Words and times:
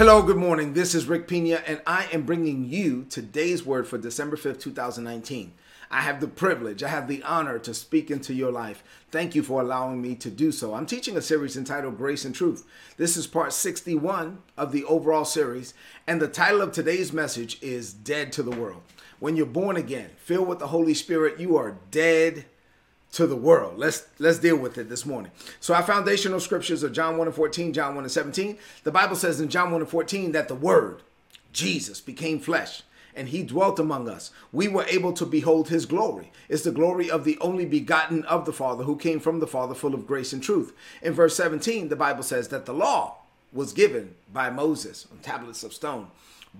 Hello, 0.00 0.22
good 0.22 0.38
morning. 0.38 0.72
This 0.72 0.94
is 0.94 1.04
Rick 1.04 1.28
Pina, 1.28 1.56
and 1.66 1.82
I 1.86 2.08
am 2.10 2.22
bringing 2.22 2.64
you 2.64 3.04
today's 3.10 3.66
word 3.66 3.86
for 3.86 3.98
December 3.98 4.38
5th, 4.38 4.58
2019. 4.58 5.52
I 5.90 6.00
have 6.00 6.22
the 6.22 6.26
privilege, 6.26 6.82
I 6.82 6.88
have 6.88 7.06
the 7.06 7.22
honor 7.22 7.58
to 7.58 7.74
speak 7.74 8.10
into 8.10 8.32
your 8.32 8.50
life. 8.50 8.82
Thank 9.10 9.34
you 9.34 9.42
for 9.42 9.60
allowing 9.60 10.00
me 10.00 10.14
to 10.14 10.30
do 10.30 10.52
so. 10.52 10.72
I'm 10.72 10.86
teaching 10.86 11.18
a 11.18 11.20
series 11.20 11.54
entitled 11.54 11.98
Grace 11.98 12.24
and 12.24 12.34
Truth. 12.34 12.64
This 12.96 13.18
is 13.18 13.26
part 13.26 13.52
61 13.52 14.38
of 14.56 14.72
the 14.72 14.84
overall 14.84 15.26
series, 15.26 15.74
and 16.06 16.18
the 16.18 16.28
title 16.28 16.62
of 16.62 16.72
today's 16.72 17.12
message 17.12 17.58
is 17.60 17.92
Dead 17.92 18.32
to 18.32 18.42
the 18.42 18.58
World. 18.58 18.80
When 19.18 19.36
you're 19.36 19.44
born 19.44 19.76
again, 19.76 20.08
filled 20.16 20.48
with 20.48 20.60
the 20.60 20.68
Holy 20.68 20.94
Spirit, 20.94 21.38
you 21.38 21.58
are 21.58 21.76
dead 21.90 22.46
to 23.12 23.26
the 23.26 23.36
world. 23.36 23.74
Let's 23.76 24.06
let's 24.18 24.38
deal 24.38 24.56
with 24.56 24.78
it 24.78 24.88
this 24.88 25.04
morning. 25.04 25.32
So 25.58 25.74
our 25.74 25.82
foundational 25.82 26.40
scriptures 26.40 26.84
are 26.84 26.90
John 26.90 27.16
1 27.16 27.26
and 27.26 27.36
14, 27.36 27.72
John 27.72 27.94
1 27.94 28.04
and 28.04 28.10
17. 28.10 28.58
The 28.84 28.92
Bible 28.92 29.16
says 29.16 29.40
in 29.40 29.48
John 29.48 29.70
1 29.72 29.80
and 29.80 29.90
14 29.90 30.32
that 30.32 30.48
the 30.48 30.54
word, 30.54 31.02
Jesus, 31.52 32.00
became 32.00 32.38
flesh 32.38 32.82
and 33.14 33.28
he 33.28 33.42
dwelt 33.42 33.78
among 33.78 34.08
us. 34.08 34.30
We 34.52 34.68
were 34.68 34.84
able 34.84 35.12
to 35.14 35.26
behold 35.26 35.68
his 35.68 35.86
glory. 35.86 36.30
It's 36.48 36.62
the 36.62 36.70
glory 36.70 37.10
of 37.10 37.24
the 37.24 37.38
only 37.40 37.66
begotten 37.66 38.24
of 38.24 38.44
the 38.44 38.52
Father 38.52 38.84
who 38.84 38.96
came 38.96 39.20
from 39.20 39.40
the 39.40 39.46
Father 39.46 39.74
full 39.74 39.94
of 39.94 40.06
grace 40.06 40.32
and 40.32 40.42
truth. 40.42 40.72
In 41.02 41.12
verse 41.12 41.36
17, 41.36 41.88
the 41.88 41.96
Bible 41.96 42.22
says 42.22 42.48
that 42.48 42.66
the 42.66 42.72
law 42.72 43.16
was 43.52 43.72
given 43.72 44.14
by 44.32 44.48
Moses 44.48 45.06
on 45.10 45.18
tablets 45.18 45.64
of 45.64 45.74
stone. 45.74 46.08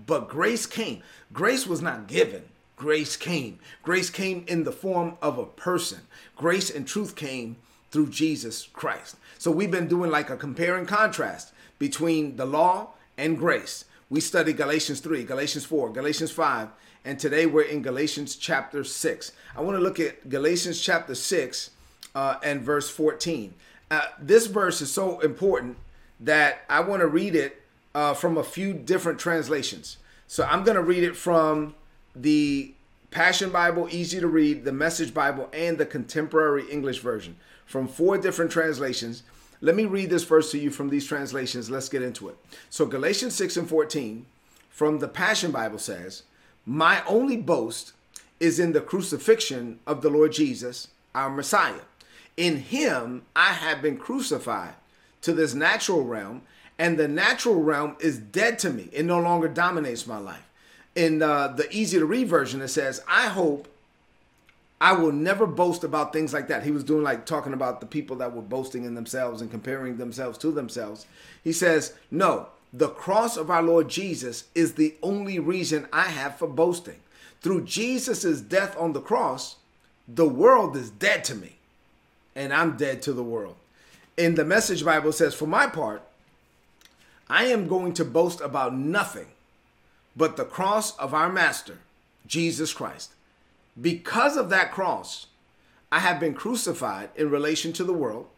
But 0.06 0.28
grace 0.28 0.66
came. 0.66 1.02
Grace 1.32 1.66
was 1.66 1.80
not 1.80 2.08
given 2.08 2.44
grace 2.80 3.14
came. 3.14 3.58
Grace 3.82 4.08
came 4.08 4.42
in 4.48 4.64
the 4.64 4.72
form 4.72 5.18
of 5.20 5.36
a 5.36 5.44
person. 5.44 6.00
Grace 6.34 6.70
and 6.70 6.88
truth 6.88 7.14
came 7.14 7.56
through 7.90 8.08
Jesus 8.08 8.68
Christ. 8.72 9.16
So 9.36 9.50
we've 9.50 9.70
been 9.70 9.86
doing 9.86 10.10
like 10.10 10.30
a 10.30 10.36
compare 10.36 10.78
and 10.78 10.88
contrast 10.88 11.52
between 11.78 12.36
the 12.36 12.46
law 12.46 12.92
and 13.18 13.36
grace. 13.36 13.84
We 14.08 14.20
studied 14.20 14.56
Galatians 14.56 15.00
3, 15.00 15.24
Galatians 15.24 15.66
4, 15.66 15.90
Galatians 15.90 16.30
5, 16.30 16.68
and 17.04 17.18
today 17.18 17.44
we're 17.44 17.68
in 17.68 17.82
Galatians 17.82 18.34
chapter 18.34 18.82
6. 18.82 19.32
I 19.54 19.60
want 19.60 19.76
to 19.76 19.82
look 19.82 20.00
at 20.00 20.30
Galatians 20.30 20.80
chapter 20.80 21.14
6 21.14 21.70
uh, 22.14 22.36
and 22.42 22.62
verse 22.62 22.88
14. 22.88 23.52
Uh, 23.90 24.00
this 24.18 24.46
verse 24.46 24.80
is 24.80 24.90
so 24.90 25.20
important 25.20 25.76
that 26.18 26.62
I 26.70 26.80
want 26.80 27.00
to 27.00 27.06
read 27.06 27.34
it 27.34 27.60
uh, 27.94 28.14
from 28.14 28.38
a 28.38 28.42
few 28.42 28.72
different 28.72 29.18
translations. 29.18 29.98
So 30.26 30.44
I'm 30.44 30.64
going 30.64 30.76
to 30.76 30.82
read 30.82 31.02
it 31.02 31.14
from 31.14 31.74
the 32.14 32.72
Passion 33.10 33.50
Bible, 33.50 33.88
easy 33.90 34.20
to 34.20 34.28
read, 34.28 34.64
the 34.64 34.72
Message 34.72 35.12
Bible, 35.12 35.48
and 35.52 35.78
the 35.78 35.86
Contemporary 35.86 36.70
English 36.70 37.00
Version 37.00 37.36
from 37.66 37.88
four 37.88 38.18
different 38.18 38.50
translations. 38.50 39.22
Let 39.60 39.74
me 39.74 39.84
read 39.84 40.10
this 40.10 40.24
verse 40.24 40.50
to 40.52 40.58
you 40.58 40.70
from 40.70 40.90
these 40.90 41.06
translations. 41.06 41.70
Let's 41.70 41.88
get 41.88 42.02
into 42.02 42.28
it. 42.28 42.36
So, 42.68 42.86
Galatians 42.86 43.34
6 43.34 43.56
and 43.58 43.68
14 43.68 44.26
from 44.70 44.98
the 44.98 45.08
Passion 45.08 45.50
Bible 45.50 45.78
says, 45.78 46.22
My 46.64 47.02
only 47.06 47.36
boast 47.36 47.92
is 48.38 48.58
in 48.58 48.72
the 48.72 48.80
crucifixion 48.80 49.80
of 49.86 50.02
the 50.02 50.10
Lord 50.10 50.32
Jesus, 50.32 50.88
our 51.14 51.30
Messiah. 51.30 51.82
In 52.36 52.58
him 52.58 53.22
I 53.36 53.52
have 53.52 53.82
been 53.82 53.98
crucified 53.98 54.74
to 55.22 55.32
this 55.32 55.52
natural 55.52 56.04
realm, 56.04 56.42
and 56.78 56.98
the 56.98 57.08
natural 57.08 57.62
realm 57.62 57.96
is 58.00 58.18
dead 58.18 58.58
to 58.60 58.70
me. 58.70 58.88
It 58.92 59.04
no 59.04 59.20
longer 59.20 59.48
dominates 59.48 60.06
my 60.06 60.18
life 60.18 60.49
in 60.94 61.22
uh, 61.22 61.48
the 61.48 61.70
easy 61.70 61.98
to 61.98 62.06
read 62.06 62.28
version, 62.28 62.60
it 62.60 62.68
says, 62.68 63.02
I 63.08 63.28
hope 63.28 63.68
I 64.80 64.92
will 64.92 65.12
never 65.12 65.46
boast 65.46 65.84
about 65.84 66.12
things 66.12 66.32
like 66.32 66.48
that. 66.48 66.62
He 66.62 66.70
was 66.70 66.84
doing 66.84 67.02
like 67.02 67.26
talking 67.26 67.52
about 67.52 67.80
the 67.80 67.86
people 67.86 68.16
that 68.16 68.34
were 68.34 68.42
boasting 68.42 68.84
in 68.84 68.94
themselves 68.94 69.40
and 69.40 69.50
comparing 69.50 69.98
themselves 69.98 70.38
to 70.38 70.50
themselves. 70.50 71.06
He 71.44 71.52
says, 71.52 71.94
No, 72.10 72.48
the 72.72 72.88
cross 72.88 73.36
of 73.36 73.50
our 73.50 73.62
Lord 73.62 73.88
Jesus 73.88 74.44
is 74.54 74.74
the 74.74 74.94
only 75.02 75.38
reason 75.38 75.86
I 75.92 76.04
have 76.04 76.36
for 76.36 76.48
boasting. 76.48 77.00
Through 77.42 77.64
Jesus' 77.64 78.40
death 78.40 78.76
on 78.78 78.92
the 78.92 79.00
cross, 79.00 79.56
the 80.08 80.28
world 80.28 80.76
is 80.76 80.90
dead 80.90 81.24
to 81.24 81.34
me, 81.34 81.56
and 82.34 82.52
I'm 82.52 82.76
dead 82.76 83.02
to 83.02 83.12
the 83.12 83.22
world. 83.22 83.56
In 84.16 84.34
the 84.34 84.44
Message 84.44 84.84
Bible 84.84 85.12
says, 85.12 85.34
For 85.34 85.46
my 85.46 85.66
part, 85.66 86.02
I 87.28 87.44
am 87.44 87.68
going 87.68 87.92
to 87.94 88.04
boast 88.04 88.40
about 88.40 88.74
nothing 88.74 89.28
but 90.16 90.36
the 90.36 90.44
cross 90.44 90.96
of 90.98 91.14
our 91.14 91.30
Master, 91.30 91.78
Jesus 92.26 92.72
Christ. 92.72 93.12
Because 93.80 94.36
of 94.36 94.50
that 94.50 94.72
cross, 94.72 95.26
I 95.92 96.00
have 96.00 96.20
been 96.20 96.34
crucified 96.34 97.10
in 97.16 97.30
relation 97.30 97.72
to 97.74 97.84
the 97.84 97.92
world. 97.92 98.28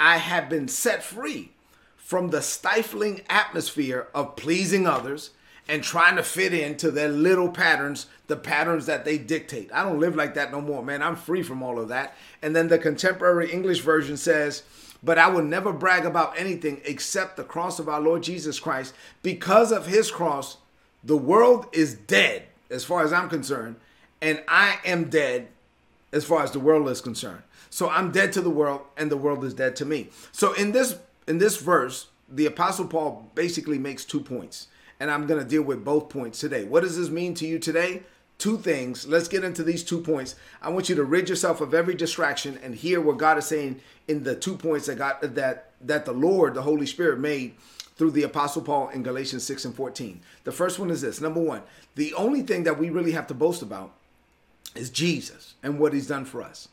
I 0.00 0.18
have 0.18 0.48
been 0.48 0.68
set 0.68 1.02
free 1.02 1.52
from 1.96 2.30
the 2.30 2.42
stifling 2.42 3.22
atmosphere 3.28 4.08
of 4.14 4.36
pleasing 4.36 4.86
others 4.86 5.30
and 5.68 5.82
trying 5.82 6.16
to 6.16 6.22
fit 6.22 6.54
into 6.54 6.90
their 6.90 7.10
little 7.10 7.50
patterns, 7.50 8.06
the 8.26 8.36
patterns 8.36 8.86
that 8.86 9.04
they 9.04 9.18
dictate. 9.18 9.70
I 9.72 9.84
don't 9.84 10.00
live 10.00 10.16
like 10.16 10.34
that 10.34 10.50
no 10.50 10.62
more, 10.62 10.82
man. 10.82 11.02
I'm 11.02 11.16
free 11.16 11.42
from 11.42 11.62
all 11.62 11.78
of 11.78 11.88
that. 11.88 12.16
And 12.40 12.56
then 12.56 12.68
the 12.68 12.78
contemporary 12.78 13.52
English 13.52 13.80
version 13.80 14.16
says, 14.16 14.62
But 15.02 15.18
I 15.18 15.28
will 15.28 15.42
never 15.42 15.72
brag 15.72 16.06
about 16.06 16.38
anything 16.38 16.80
except 16.86 17.36
the 17.36 17.44
cross 17.44 17.78
of 17.78 17.88
our 17.88 18.00
Lord 18.00 18.22
Jesus 18.22 18.58
Christ. 18.58 18.94
Because 19.22 19.70
of 19.70 19.86
his 19.86 20.10
cross, 20.10 20.56
the 21.04 21.16
world 21.16 21.66
is 21.72 21.94
dead 21.94 22.44
as 22.70 22.84
far 22.84 23.02
as 23.02 23.12
I'm 23.12 23.28
concerned, 23.28 23.76
and 24.20 24.42
I 24.48 24.78
am 24.84 25.08
dead 25.08 25.48
as 26.12 26.24
far 26.24 26.42
as 26.42 26.50
the 26.50 26.60
world 26.60 26.88
is 26.88 27.00
concerned. 27.00 27.42
So 27.70 27.88
I'm 27.88 28.10
dead 28.10 28.32
to 28.34 28.40
the 28.40 28.50
world, 28.50 28.82
and 28.96 29.10
the 29.10 29.16
world 29.16 29.44
is 29.44 29.54
dead 29.54 29.76
to 29.76 29.84
me. 29.84 30.08
So 30.32 30.52
in 30.54 30.72
this 30.72 30.98
in 31.26 31.38
this 31.38 31.58
verse, 31.58 32.08
the 32.28 32.46
apostle 32.46 32.86
Paul 32.86 33.30
basically 33.34 33.78
makes 33.78 34.04
two 34.04 34.20
points, 34.20 34.68
and 34.98 35.10
I'm 35.10 35.26
going 35.26 35.40
to 35.42 35.48
deal 35.48 35.62
with 35.62 35.84
both 35.84 36.08
points 36.08 36.40
today. 36.40 36.64
What 36.64 36.82
does 36.82 36.96
this 36.96 37.10
mean 37.10 37.34
to 37.34 37.46
you 37.46 37.58
today? 37.58 38.02
Two 38.38 38.56
things. 38.56 39.06
Let's 39.06 39.28
get 39.28 39.44
into 39.44 39.64
these 39.64 39.82
two 39.82 40.00
points. 40.00 40.36
I 40.62 40.70
want 40.70 40.88
you 40.88 40.94
to 40.94 41.04
rid 41.04 41.28
yourself 41.28 41.60
of 41.60 41.74
every 41.74 41.94
distraction 41.94 42.58
and 42.62 42.74
hear 42.74 43.00
what 43.00 43.18
God 43.18 43.36
is 43.36 43.46
saying 43.46 43.80
in 44.06 44.22
the 44.22 44.36
two 44.36 44.56
points 44.56 44.86
that 44.86 44.96
got 44.96 45.20
that 45.34 45.70
that 45.82 46.04
the 46.04 46.12
Lord, 46.12 46.54
the 46.54 46.62
Holy 46.62 46.86
Spirit 46.86 47.18
made 47.18 47.54
through 47.98 48.12
the 48.12 48.22
Apostle 48.22 48.62
Paul 48.62 48.88
in 48.88 49.02
Galatians 49.02 49.42
6 49.42 49.66
and 49.66 49.74
14. 49.74 50.20
The 50.44 50.52
first 50.52 50.78
one 50.78 50.90
is 50.90 51.02
this 51.02 51.20
number 51.20 51.40
one, 51.40 51.62
the 51.96 52.14
only 52.14 52.42
thing 52.42 52.62
that 52.62 52.78
we 52.78 52.88
really 52.88 53.12
have 53.12 53.26
to 53.26 53.34
boast 53.34 53.60
about 53.60 53.92
is 54.74 54.88
Jesus 54.88 55.54
and 55.62 55.78
what 55.78 55.92
he's 55.92 56.06
done 56.06 56.24
for 56.24 56.40
us. 56.40 56.68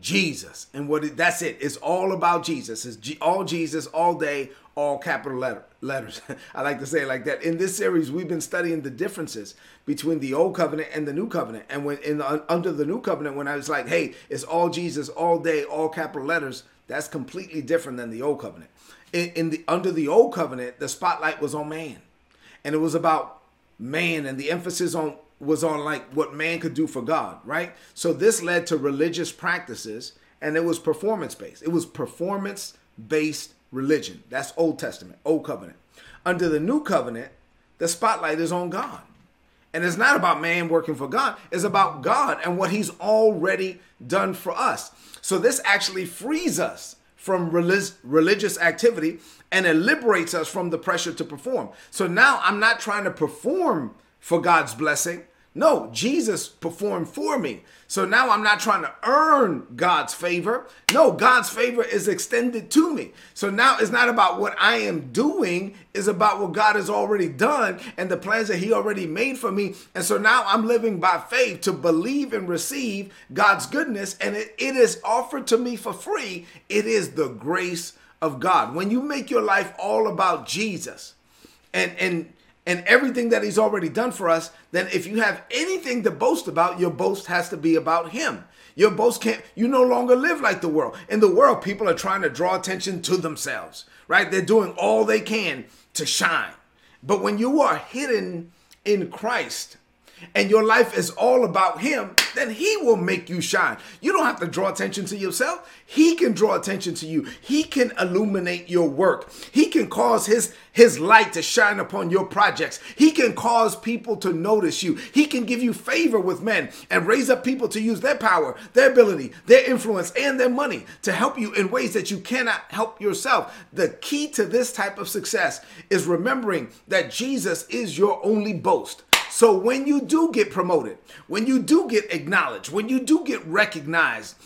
Jesus 0.00 0.66
and 0.74 0.88
what 0.88 1.04
it, 1.04 1.16
that's 1.16 1.40
it. 1.42 1.58
It's 1.60 1.76
all 1.76 2.12
about 2.12 2.44
Jesus. 2.44 2.84
It's 2.84 2.96
G, 2.96 3.16
all 3.20 3.44
Jesus 3.44 3.86
all 3.86 4.14
day, 4.14 4.50
all 4.74 4.98
capital 4.98 5.38
letter, 5.38 5.64
letters. 5.80 6.20
I 6.54 6.62
like 6.62 6.80
to 6.80 6.86
say 6.86 7.02
it 7.02 7.08
like 7.08 7.24
that. 7.26 7.42
In 7.42 7.58
this 7.58 7.76
series, 7.76 8.10
we've 8.10 8.26
been 8.26 8.40
studying 8.40 8.82
the 8.82 8.90
differences 8.90 9.54
between 9.86 10.18
the 10.18 10.34
old 10.34 10.56
covenant 10.56 10.88
and 10.92 11.06
the 11.06 11.12
new 11.12 11.28
covenant. 11.28 11.66
And 11.70 11.84
when 11.84 11.98
in 11.98 12.18
the, 12.18 12.52
under 12.52 12.72
the 12.72 12.84
new 12.84 13.00
covenant, 13.00 13.36
when 13.36 13.46
I 13.46 13.54
was 13.54 13.68
like, 13.68 13.86
"Hey, 13.86 14.14
it's 14.28 14.42
all 14.42 14.68
Jesus 14.68 15.08
all 15.08 15.38
day, 15.38 15.62
all 15.64 15.88
capital 15.88 16.26
letters," 16.26 16.64
that's 16.88 17.06
completely 17.06 17.62
different 17.62 17.96
than 17.96 18.10
the 18.10 18.20
old 18.20 18.40
covenant 18.40 18.70
in, 19.14 19.30
in 19.30 19.50
the 19.50 19.64
under 19.66 19.90
the 19.90 20.08
old 20.08 20.34
covenant, 20.34 20.80
the 20.80 20.88
spotlight 20.88 21.40
was 21.40 21.54
on 21.54 21.70
man, 21.70 22.02
and 22.64 22.74
it 22.74 22.78
was 22.78 22.94
about 22.94 23.40
man, 23.78 24.26
and 24.26 24.36
the 24.36 24.50
emphasis 24.50 24.94
on 24.94 25.14
was 25.40 25.64
on 25.64 25.80
like 25.80 26.10
what 26.12 26.34
man 26.34 26.58
could 26.58 26.74
do 26.74 26.86
for 26.86 27.00
God, 27.00 27.38
right? 27.44 27.72
So 27.94 28.12
this 28.12 28.42
led 28.42 28.66
to 28.66 28.76
religious 28.76 29.32
practices, 29.32 30.12
and 30.42 30.56
it 30.56 30.64
was 30.64 30.78
performance 30.78 31.34
based. 31.34 31.62
It 31.62 31.70
was 31.70 31.86
performance 31.86 32.76
based 33.08 33.54
religion. 33.70 34.24
That's 34.28 34.52
Old 34.56 34.78
Testament, 34.78 35.18
Old 35.24 35.44
Covenant. 35.44 35.78
Under 36.26 36.48
the 36.48 36.60
New 36.60 36.82
Covenant, 36.82 37.30
the 37.78 37.88
spotlight 37.88 38.40
is 38.40 38.52
on 38.52 38.70
God. 38.70 39.00
And 39.72 39.84
it's 39.84 39.96
not 39.96 40.16
about 40.16 40.40
man 40.40 40.68
working 40.68 40.94
for 40.94 41.08
God, 41.08 41.36
it's 41.52 41.64
about 41.64 42.02
God 42.02 42.38
and 42.44 42.58
what 42.58 42.70
He's 42.70 42.90
already 43.00 43.80
done 44.04 44.34
for 44.34 44.52
us. 44.52 44.90
So 45.20 45.38
this 45.38 45.60
actually 45.64 46.04
frees 46.04 46.58
us 46.58 46.96
from 47.24 47.48
relig- 47.50 47.94
religious 48.02 48.58
activity 48.58 49.18
and 49.50 49.64
it 49.64 49.72
liberates 49.72 50.34
us 50.34 50.46
from 50.46 50.68
the 50.68 50.76
pressure 50.76 51.14
to 51.14 51.24
perform. 51.24 51.70
So 51.90 52.06
now 52.06 52.38
I'm 52.42 52.60
not 52.60 52.80
trying 52.80 53.04
to 53.04 53.10
perform 53.10 53.94
for 54.20 54.42
God's 54.42 54.74
blessing. 54.74 55.22
No, 55.56 55.88
Jesus 55.92 56.48
performed 56.48 57.08
for 57.08 57.38
me. 57.38 57.62
So 57.86 58.04
now 58.04 58.30
I'm 58.30 58.42
not 58.42 58.58
trying 58.58 58.82
to 58.82 58.92
earn 59.04 59.68
God's 59.76 60.12
favor. 60.12 60.66
No, 60.92 61.12
God's 61.12 61.48
favor 61.48 61.84
is 61.84 62.08
extended 62.08 62.72
to 62.72 62.92
me. 62.92 63.12
So 63.34 63.50
now 63.50 63.76
it's 63.78 63.92
not 63.92 64.08
about 64.08 64.40
what 64.40 64.56
I 64.58 64.78
am 64.78 65.12
doing, 65.12 65.76
it's 65.92 66.08
about 66.08 66.40
what 66.40 66.54
God 66.54 66.74
has 66.74 66.90
already 66.90 67.28
done 67.28 67.78
and 67.96 68.10
the 68.10 68.16
plans 68.16 68.48
that 68.48 68.58
He 68.58 68.72
already 68.72 69.06
made 69.06 69.38
for 69.38 69.52
me. 69.52 69.74
And 69.94 70.02
so 70.02 70.18
now 70.18 70.42
I'm 70.44 70.66
living 70.66 70.98
by 70.98 71.18
faith 71.18 71.60
to 71.62 71.72
believe 71.72 72.32
and 72.32 72.48
receive 72.48 73.14
God's 73.32 73.66
goodness, 73.66 74.16
and 74.20 74.34
it, 74.34 74.56
it 74.58 74.74
is 74.74 75.00
offered 75.04 75.46
to 75.48 75.56
me 75.56 75.76
for 75.76 75.92
free. 75.92 76.46
It 76.68 76.86
is 76.86 77.12
the 77.12 77.28
grace 77.28 77.92
of 78.20 78.40
God. 78.40 78.74
When 78.74 78.90
you 78.90 79.00
make 79.02 79.30
your 79.30 79.42
life 79.42 79.72
all 79.78 80.08
about 80.08 80.48
Jesus 80.48 81.14
and 81.72 81.92
and 81.98 82.32
and 82.66 82.84
everything 82.86 83.28
that 83.28 83.42
he's 83.42 83.58
already 83.58 83.88
done 83.88 84.10
for 84.10 84.28
us, 84.28 84.50
then 84.72 84.88
if 84.92 85.06
you 85.06 85.20
have 85.20 85.42
anything 85.50 86.02
to 86.02 86.10
boast 86.10 86.48
about, 86.48 86.80
your 86.80 86.90
boast 86.90 87.26
has 87.26 87.48
to 87.50 87.56
be 87.56 87.76
about 87.76 88.10
him. 88.10 88.44
Your 88.74 88.90
boast 88.90 89.22
can't, 89.22 89.42
you 89.54 89.68
no 89.68 89.82
longer 89.82 90.16
live 90.16 90.40
like 90.40 90.60
the 90.60 90.68
world. 90.68 90.96
In 91.08 91.20
the 91.20 91.32
world, 91.32 91.62
people 91.62 91.88
are 91.88 91.94
trying 91.94 92.22
to 92.22 92.30
draw 92.30 92.56
attention 92.56 93.02
to 93.02 93.16
themselves, 93.16 93.84
right? 94.08 94.30
They're 94.30 94.42
doing 94.42 94.72
all 94.72 95.04
they 95.04 95.20
can 95.20 95.66
to 95.94 96.06
shine. 96.06 96.54
But 97.02 97.22
when 97.22 97.38
you 97.38 97.60
are 97.60 97.76
hidden 97.76 98.52
in 98.84 99.10
Christ, 99.10 99.76
and 100.34 100.50
your 100.50 100.64
life 100.64 100.96
is 100.96 101.10
all 101.10 101.44
about 101.44 101.80
him, 101.80 102.14
then 102.34 102.50
he 102.50 102.76
will 102.78 102.96
make 102.96 103.28
you 103.28 103.40
shine. 103.40 103.78
You 104.00 104.12
don't 104.12 104.26
have 104.26 104.40
to 104.40 104.46
draw 104.46 104.70
attention 104.70 105.04
to 105.06 105.16
yourself. 105.16 105.70
He 105.84 106.16
can 106.16 106.32
draw 106.32 106.56
attention 106.56 106.94
to 106.96 107.06
you. 107.06 107.26
He 107.40 107.64
can 107.64 107.92
illuminate 107.98 108.68
your 108.68 108.88
work. 108.88 109.30
He 109.52 109.66
can 109.66 109.88
cause 109.88 110.26
his 110.26 110.54
his 110.74 110.98
light 110.98 111.32
to 111.32 111.40
shine 111.40 111.78
upon 111.78 112.10
your 112.10 112.26
projects. 112.26 112.80
He 112.96 113.12
can 113.12 113.32
cause 113.34 113.76
people 113.76 114.16
to 114.18 114.32
notice 114.32 114.82
you. 114.82 114.96
He 114.96 115.26
can 115.26 115.44
give 115.44 115.62
you 115.62 115.72
favor 115.72 116.18
with 116.18 116.42
men 116.42 116.70
and 116.90 117.06
raise 117.06 117.30
up 117.30 117.44
people 117.44 117.68
to 117.68 117.80
use 117.80 118.00
their 118.00 118.16
power, 118.16 118.56
their 118.72 118.90
ability, 118.90 119.32
their 119.46 119.64
influence, 119.70 120.10
and 120.18 120.38
their 120.38 120.50
money 120.50 120.84
to 121.02 121.12
help 121.12 121.38
you 121.38 121.54
in 121.54 121.70
ways 121.70 121.94
that 121.94 122.10
you 122.10 122.18
cannot 122.18 122.62
help 122.70 123.00
yourself. 123.00 123.56
The 123.72 123.90
key 123.90 124.28
to 124.32 124.44
this 124.44 124.72
type 124.72 124.98
of 124.98 125.08
success 125.08 125.64
is 125.90 126.06
remembering 126.06 126.70
that 126.88 127.12
Jesus 127.12 127.66
is 127.68 127.96
your 127.96 128.20
only 128.26 128.52
boast. 128.52 129.04
So 129.34 129.52
when 129.52 129.88
you 129.88 130.00
do 130.00 130.30
get 130.30 130.52
promoted, 130.52 130.96
when 131.26 131.48
you 131.48 131.58
do 131.58 131.88
get 131.88 132.14
acknowledged, 132.14 132.70
when 132.70 132.88
you 132.88 133.00
do 133.00 133.24
get 133.24 133.44
recognized, 133.44 134.36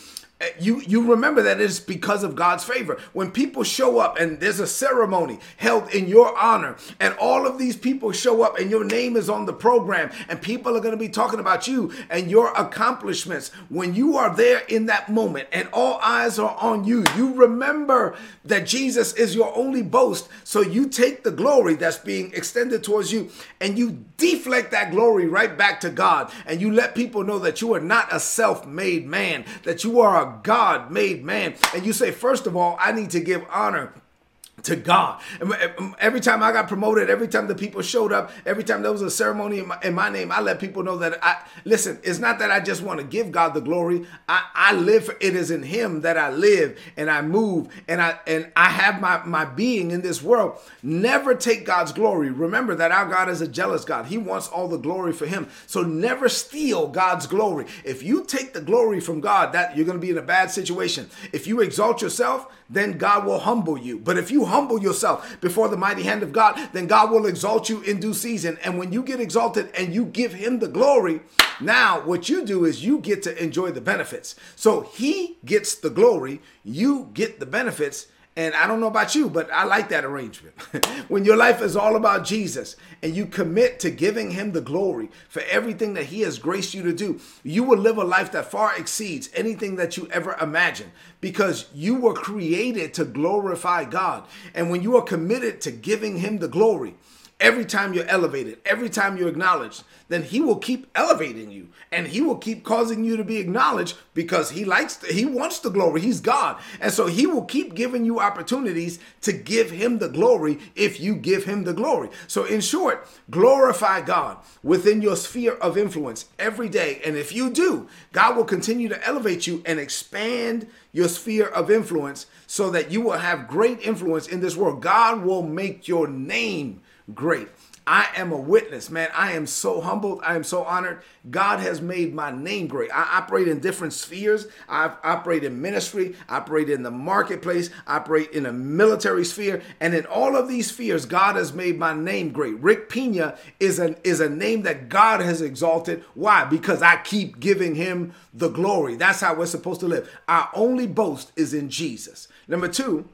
you 0.57 0.81
you 0.81 1.11
remember 1.11 1.41
that 1.41 1.59
it's 1.59 1.79
because 1.79 2.23
of 2.23 2.35
God's 2.35 2.63
favor. 2.63 2.97
When 3.11 3.31
people 3.31 3.63
show 3.63 3.99
up 3.99 4.17
and 4.17 4.39
there's 4.39 4.59
a 4.59 4.67
ceremony 4.67 5.39
held 5.57 5.93
in 5.93 6.07
your 6.07 6.37
honor, 6.37 6.77
and 6.99 7.13
all 7.15 7.45
of 7.45 7.57
these 7.57 7.75
people 7.75 8.11
show 8.11 8.41
up 8.41 8.57
and 8.57 8.71
your 8.71 8.85
name 8.85 9.17
is 9.17 9.29
on 9.29 9.45
the 9.45 9.53
program, 9.53 10.11
and 10.29 10.41
people 10.41 10.77
are 10.77 10.81
going 10.81 10.93
to 10.93 10.97
be 10.97 11.09
talking 11.09 11.39
about 11.39 11.67
you 11.67 11.91
and 12.09 12.31
your 12.31 12.53
accomplishments. 12.53 13.49
When 13.69 13.93
you 13.93 14.15
are 14.15 14.33
there 14.33 14.61
in 14.69 14.85
that 14.85 15.09
moment 15.09 15.49
and 15.51 15.67
all 15.73 15.99
eyes 16.01 16.39
are 16.39 16.55
on 16.57 16.85
you, 16.85 17.03
you 17.17 17.33
remember 17.33 18.15
that 18.45 18.65
Jesus 18.65 19.13
is 19.13 19.35
your 19.35 19.55
only 19.57 19.81
boast. 19.81 20.29
So 20.45 20.61
you 20.61 20.87
take 20.87 21.23
the 21.23 21.31
glory 21.31 21.75
that's 21.75 21.97
being 21.97 22.33
extended 22.33 22.83
towards 22.83 23.11
you 23.11 23.29
and 23.59 23.77
you 23.77 24.05
deflect 24.15 24.71
that 24.71 24.91
glory 24.91 25.27
right 25.27 25.57
back 25.57 25.79
to 25.81 25.89
God, 25.89 26.31
and 26.45 26.61
you 26.61 26.71
let 26.71 26.95
people 26.95 27.23
know 27.23 27.39
that 27.39 27.61
you 27.61 27.73
are 27.73 27.79
not 27.79 28.13
a 28.13 28.19
self-made 28.19 29.05
man, 29.05 29.45
that 29.63 29.83
you 29.83 29.99
are 29.99 30.21
a 30.21 30.28
God 30.43 30.91
made 30.91 31.23
man. 31.23 31.55
And 31.73 31.85
you 31.85 31.93
say, 31.93 32.11
first 32.11 32.47
of 32.47 32.55
all, 32.55 32.77
I 32.79 32.91
need 32.91 33.09
to 33.11 33.19
give 33.19 33.43
honor 33.49 33.93
to 34.63 34.75
God. 34.75 35.21
Every 35.99 36.19
time 36.19 36.43
I 36.43 36.51
got 36.51 36.67
promoted, 36.67 37.09
every 37.09 37.27
time 37.27 37.47
the 37.47 37.55
people 37.55 37.81
showed 37.81 38.11
up, 38.11 38.31
every 38.45 38.63
time 38.63 38.81
there 38.81 38.91
was 38.91 39.01
a 39.01 39.09
ceremony 39.09 39.59
in 39.59 39.67
my, 39.67 39.77
in 39.83 39.93
my, 39.93 40.09
name, 40.09 40.31
I 40.31 40.41
let 40.41 40.59
people 40.59 40.83
know 40.83 40.97
that 40.97 41.23
I 41.23 41.43
listen. 41.65 41.99
It's 42.03 42.19
not 42.19 42.39
that 42.39 42.51
I 42.51 42.59
just 42.59 42.81
want 42.81 42.99
to 42.99 43.05
give 43.05 43.31
God 43.31 43.53
the 43.53 43.61
glory. 43.61 44.05
I, 44.27 44.45
I 44.53 44.73
live 44.73 45.05
for 45.05 45.15
it 45.19 45.35
is 45.35 45.51
in 45.51 45.63
Him 45.63 46.01
that 46.01 46.17
I 46.17 46.29
live 46.31 46.79
and 46.97 47.09
I 47.09 47.21
move 47.21 47.67
and 47.87 48.01
I 48.01 48.19
and 48.25 48.51
I 48.55 48.69
have 48.69 48.99
my 48.99 49.23
my 49.23 49.45
being 49.45 49.91
in 49.91 50.01
this 50.01 50.21
world. 50.21 50.57
Never 50.81 51.35
take 51.35 51.65
God's 51.65 51.91
glory. 51.91 52.29
Remember 52.29 52.75
that 52.75 52.91
our 52.91 53.07
God 53.07 53.29
is 53.29 53.41
a 53.41 53.47
jealous 53.47 53.85
God. 53.85 54.07
He 54.07 54.17
wants 54.17 54.47
all 54.47 54.67
the 54.67 54.77
glory 54.77 55.13
for 55.13 55.25
Him. 55.25 55.47
So 55.67 55.81
never 55.81 56.29
steal 56.29 56.87
God's 56.87 57.27
glory. 57.27 57.65
If 57.83 58.03
you 58.03 58.23
take 58.25 58.53
the 58.53 58.61
glory 58.61 58.99
from 58.99 59.21
God, 59.21 59.53
that 59.53 59.75
you're 59.75 59.85
going 59.85 59.97
to 59.97 60.01
be 60.01 60.11
in 60.11 60.17
a 60.17 60.23
bad 60.23 60.51
situation. 60.51 61.09
If 61.31 61.47
you 61.47 61.61
exalt 61.61 62.01
yourself, 62.01 62.47
then 62.69 62.97
God 62.97 63.25
will 63.25 63.39
humble 63.39 63.77
you. 63.77 63.99
But 63.99 64.17
if 64.17 64.31
you 64.31 64.45
humble 64.45 64.81
yourself 64.81 65.37
before 65.41 65.67
the 65.69 65.77
mighty 65.77 66.03
hand 66.03 66.23
of 66.23 66.31
God, 66.31 66.69
then 66.73 66.87
God 66.87 67.11
will 67.11 67.25
exalt 67.25 67.69
you 67.69 67.81
in 67.81 67.99
due 67.99 68.13
season. 68.13 68.57
And 68.63 68.77
when 68.77 68.93
you 68.93 69.01
get 69.03 69.19
exalted 69.19 69.71
and 69.75 69.93
you 69.93 70.05
give 70.05 70.33
him 70.33 70.59
the 70.59 70.67
glory, 70.67 71.21
now 71.59 72.01
what 72.01 72.29
you 72.29 72.45
do 72.45 72.65
is 72.65 72.85
you 72.85 72.99
get 72.99 73.23
to 73.23 73.43
enjoy 73.43 73.71
the 73.71 73.81
benefits. 73.81 74.35
So 74.55 74.81
he 74.81 75.37
gets 75.45 75.75
the 75.75 75.89
glory, 75.89 76.41
you 76.63 77.09
get 77.13 77.39
the 77.39 77.45
benefits 77.45 78.07
and 78.35 78.55
I 78.55 78.67
don't 78.67 78.79
know 78.79 78.87
about 78.87 79.15
you, 79.15 79.29
but 79.29 79.51
I 79.51 79.65
like 79.65 79.89
that 79.89 80.05
arrangement. 80.05 80.55
when 81.09 81.25
your 81.25 81.35
life 81.35 81.61
is 81.61 81.75
all 81.75 81.95
about 81.95 82.25
Jesus 82.25 82.75
and 83.01 83.15
you 83.15 83.25
commit 83.25 83.79
to 83.81 83.89
giving 83.89 84.31
him 84.31 84.51
the 84.51 84.61
glory 84.61 85.09
for 85.27 85.41
everything 85.49 85.93
that 85.95 86.05
he 86.05 86.21
has 86.21 86.39
graced 86.39 86.73
you 86.73 86.83
to 86.83 86.93
do, 86.93 87.19
you 87.43 87.63
will 87.63 87.77
live 87.77 87.97
a 87.97 88.03
life 88.03 88.31
that 88.31 88.49
far 88.49 88.77
exceeds 88.77 89.29
anything 89.33 89.75
that 89.75 89.97
you 89.97 90.07
ever 90.11 90.37
imagined 90.39 90.91
because 91.19 91.67
you 91.73 91.95
were 91.95 92.13
created 92.13 92.93
to 92.93 93.03
glorify 93.03 93.83
God. 93.83 94.25
And 94.53 94.69
when 94.69 94.83
you 94.83 94.95
are 94.95 95.03
committed 95.03 95.59
to 95.61 95.71
giving 95.71 96.19
him 96.19 96.37
the 96.37 96.47
glory, 96.47 96.95
every 97.39 97.65
time 97.65 97.93
you're 97.93 98.07
elevated, 98.07 98.59
every 98.65 98.89
time 98.89 99.17
you're 99.17 99.29
acknowledged, 99.29 99.83
then 100.09 100.23
he 100.23 100.41
will 100.41 100.57
keep 100.57 100.87
elevating 100.95 101.51
you 101.51 101.69
and 101.91 102.07
he 102.07 102.19
will 102.19 102.35
keep 102.35 102.63
causing 102.63 103.03
you 103.03 103.15
to 103.15 103.23
be 103.23 103.37
acknowledged 103.37 103.95
because 104.13 104.51
he 104.51 104.65
likes 104.65 104.97
to, 104.97 105.13
he 105.13 105.25
wants 105.25 105.59
the 105.59 105.69
glory. 105.69 106.01
He's 106.01 106.19
God. 106.19 106.59
And 106.81 106.91
so 106.91 107.05
he 107.05 107.25
will 107.25 107.45
keep 107.45 107.75
giving 107.75 108.05
you 108.05 108.19
opportunities 108.19 108.99
to 109.21 109.31
give 109.31 109.71
him 109.71 109.99
the 109.99 110.09
glory 110.09 110.59
if 110.75 110.99
you 110.99 111.15
give 111.15 111.45
him 111.45 111.63
the 111.63 111.73
glory. 111.73 112.09
So 112.27 112.43
in 112.43 112.61
short, 112.61 113.07
glorify 113.29 114.01
God 114.01 114.37
within 114.63 115.01
your 115.01 115.15
sphere 115.15 115.53
of 115.53 115.77
influence 115.77 116.25
every 116.37 116.69
day. 116.69 117.01
And 117.05 117.15
if 117.15 117.33
you 117.33 117.49
do, 117.49 117.87
God 118.11 118.35
will 118.35 118.45
continue 118.45 118.89
to 118.89 119.07
elevate 119.07 119.47
you 119.47 119.61
and 119.65 119.79
expand 119.79 120.67
your 120.91 121.07
sphere 121.07 121.47
of 121.47 121.69
influence 121.69 122.25
so 122.47 122.71
that 122.71 122.91
you 122.91 123.01
will 123.01 123.19
have 123.19 123.47
great 123.47 123.79
influence 123.81 124.27
in 124.27 124.41
this 124.41 124.57
world. 124.57 124.81
God 124.81 125.23
will 125.23 125.43
make 125.43 125.87
your 125.87 126.07
name 126.07 126.81
great. 127.13 127.47
I 127.89 128.07
am 128.17 128.31
a 128.31 128.37
witness, 128.37 128.91
man. 128.91 129.09
I 129.15 129.31
am 129.31 129.47
so 129.47 129.81
humbled. 129.81 130.21
I 130.23 130.35
am 130.35 130.43
so 130.43 130.63
honored. 130.63 131.01
God 131.31 131.59
has 131.59 131.81
made 131.81 132.13
my 132.13 132.29
name 132.29 132.67
great. 132.67 132.91
I 132.91 133.17
operate 133.17 133.47
in 133.47 133.59
different 133.59 133.93
spheres. 133.93 134.45
I 134.67 134.93
operate 135.03 135.43
in 135.43 135.59
ministry, 135.59 136.15
I 136.27 136.37
operate 136.37 136.69
in 136.69 136.83
the 136.83 136.91
marketplace, 136.91 137.71
I 137.87 137.95
operate 137.95 138.31
in 138.31 138.45
a 138.45 138.53
military 138.53 139.25
sphere, 139.25 139.63
and 139.79 139.95
in 139.95 140.05
all 140.05 140.35
of 140.35 140.47
these 140.47 140.69
spheres, 140.69 141.07
God 141.07 141.35
has 141.35 141.51
made 141.51 141.79
my 141.79 141.93
name 141.93 142.31
great. 142.31 142.59
Rick 142.59 142.89
Pina 142.89 143.37
is 143.59 143.79
an 143.79 143.95
is 144.03 144.19
a 144.19 144.29
name 144.29 144.61
that 144.63 144.89
God 144.89 145.21
has 145.21 145.41
exalted. 145.41 146.03
Why? 146.13 146.45
Because 146.45 146.83
I 146.83 146.97
keep 146.97 147.39
giving 147.39 147.73
him 147.73 148.13
the 148.35 148.49
glory. 148.49 148.97
That's 148.97 149.21
how 149.21 149.33
we're 149.33 149.47
supposed 149.47 149.79
to 149.79 149.87
live. 149.87 150.15
Our 150.27 150.49
only 150.53 150.85
boast 150.85 151.31
is 151.35 151.55
in 151.55 151.71
Jesus. 151.71 152.27
Number 152.47 152.67
2, 152.67 153.09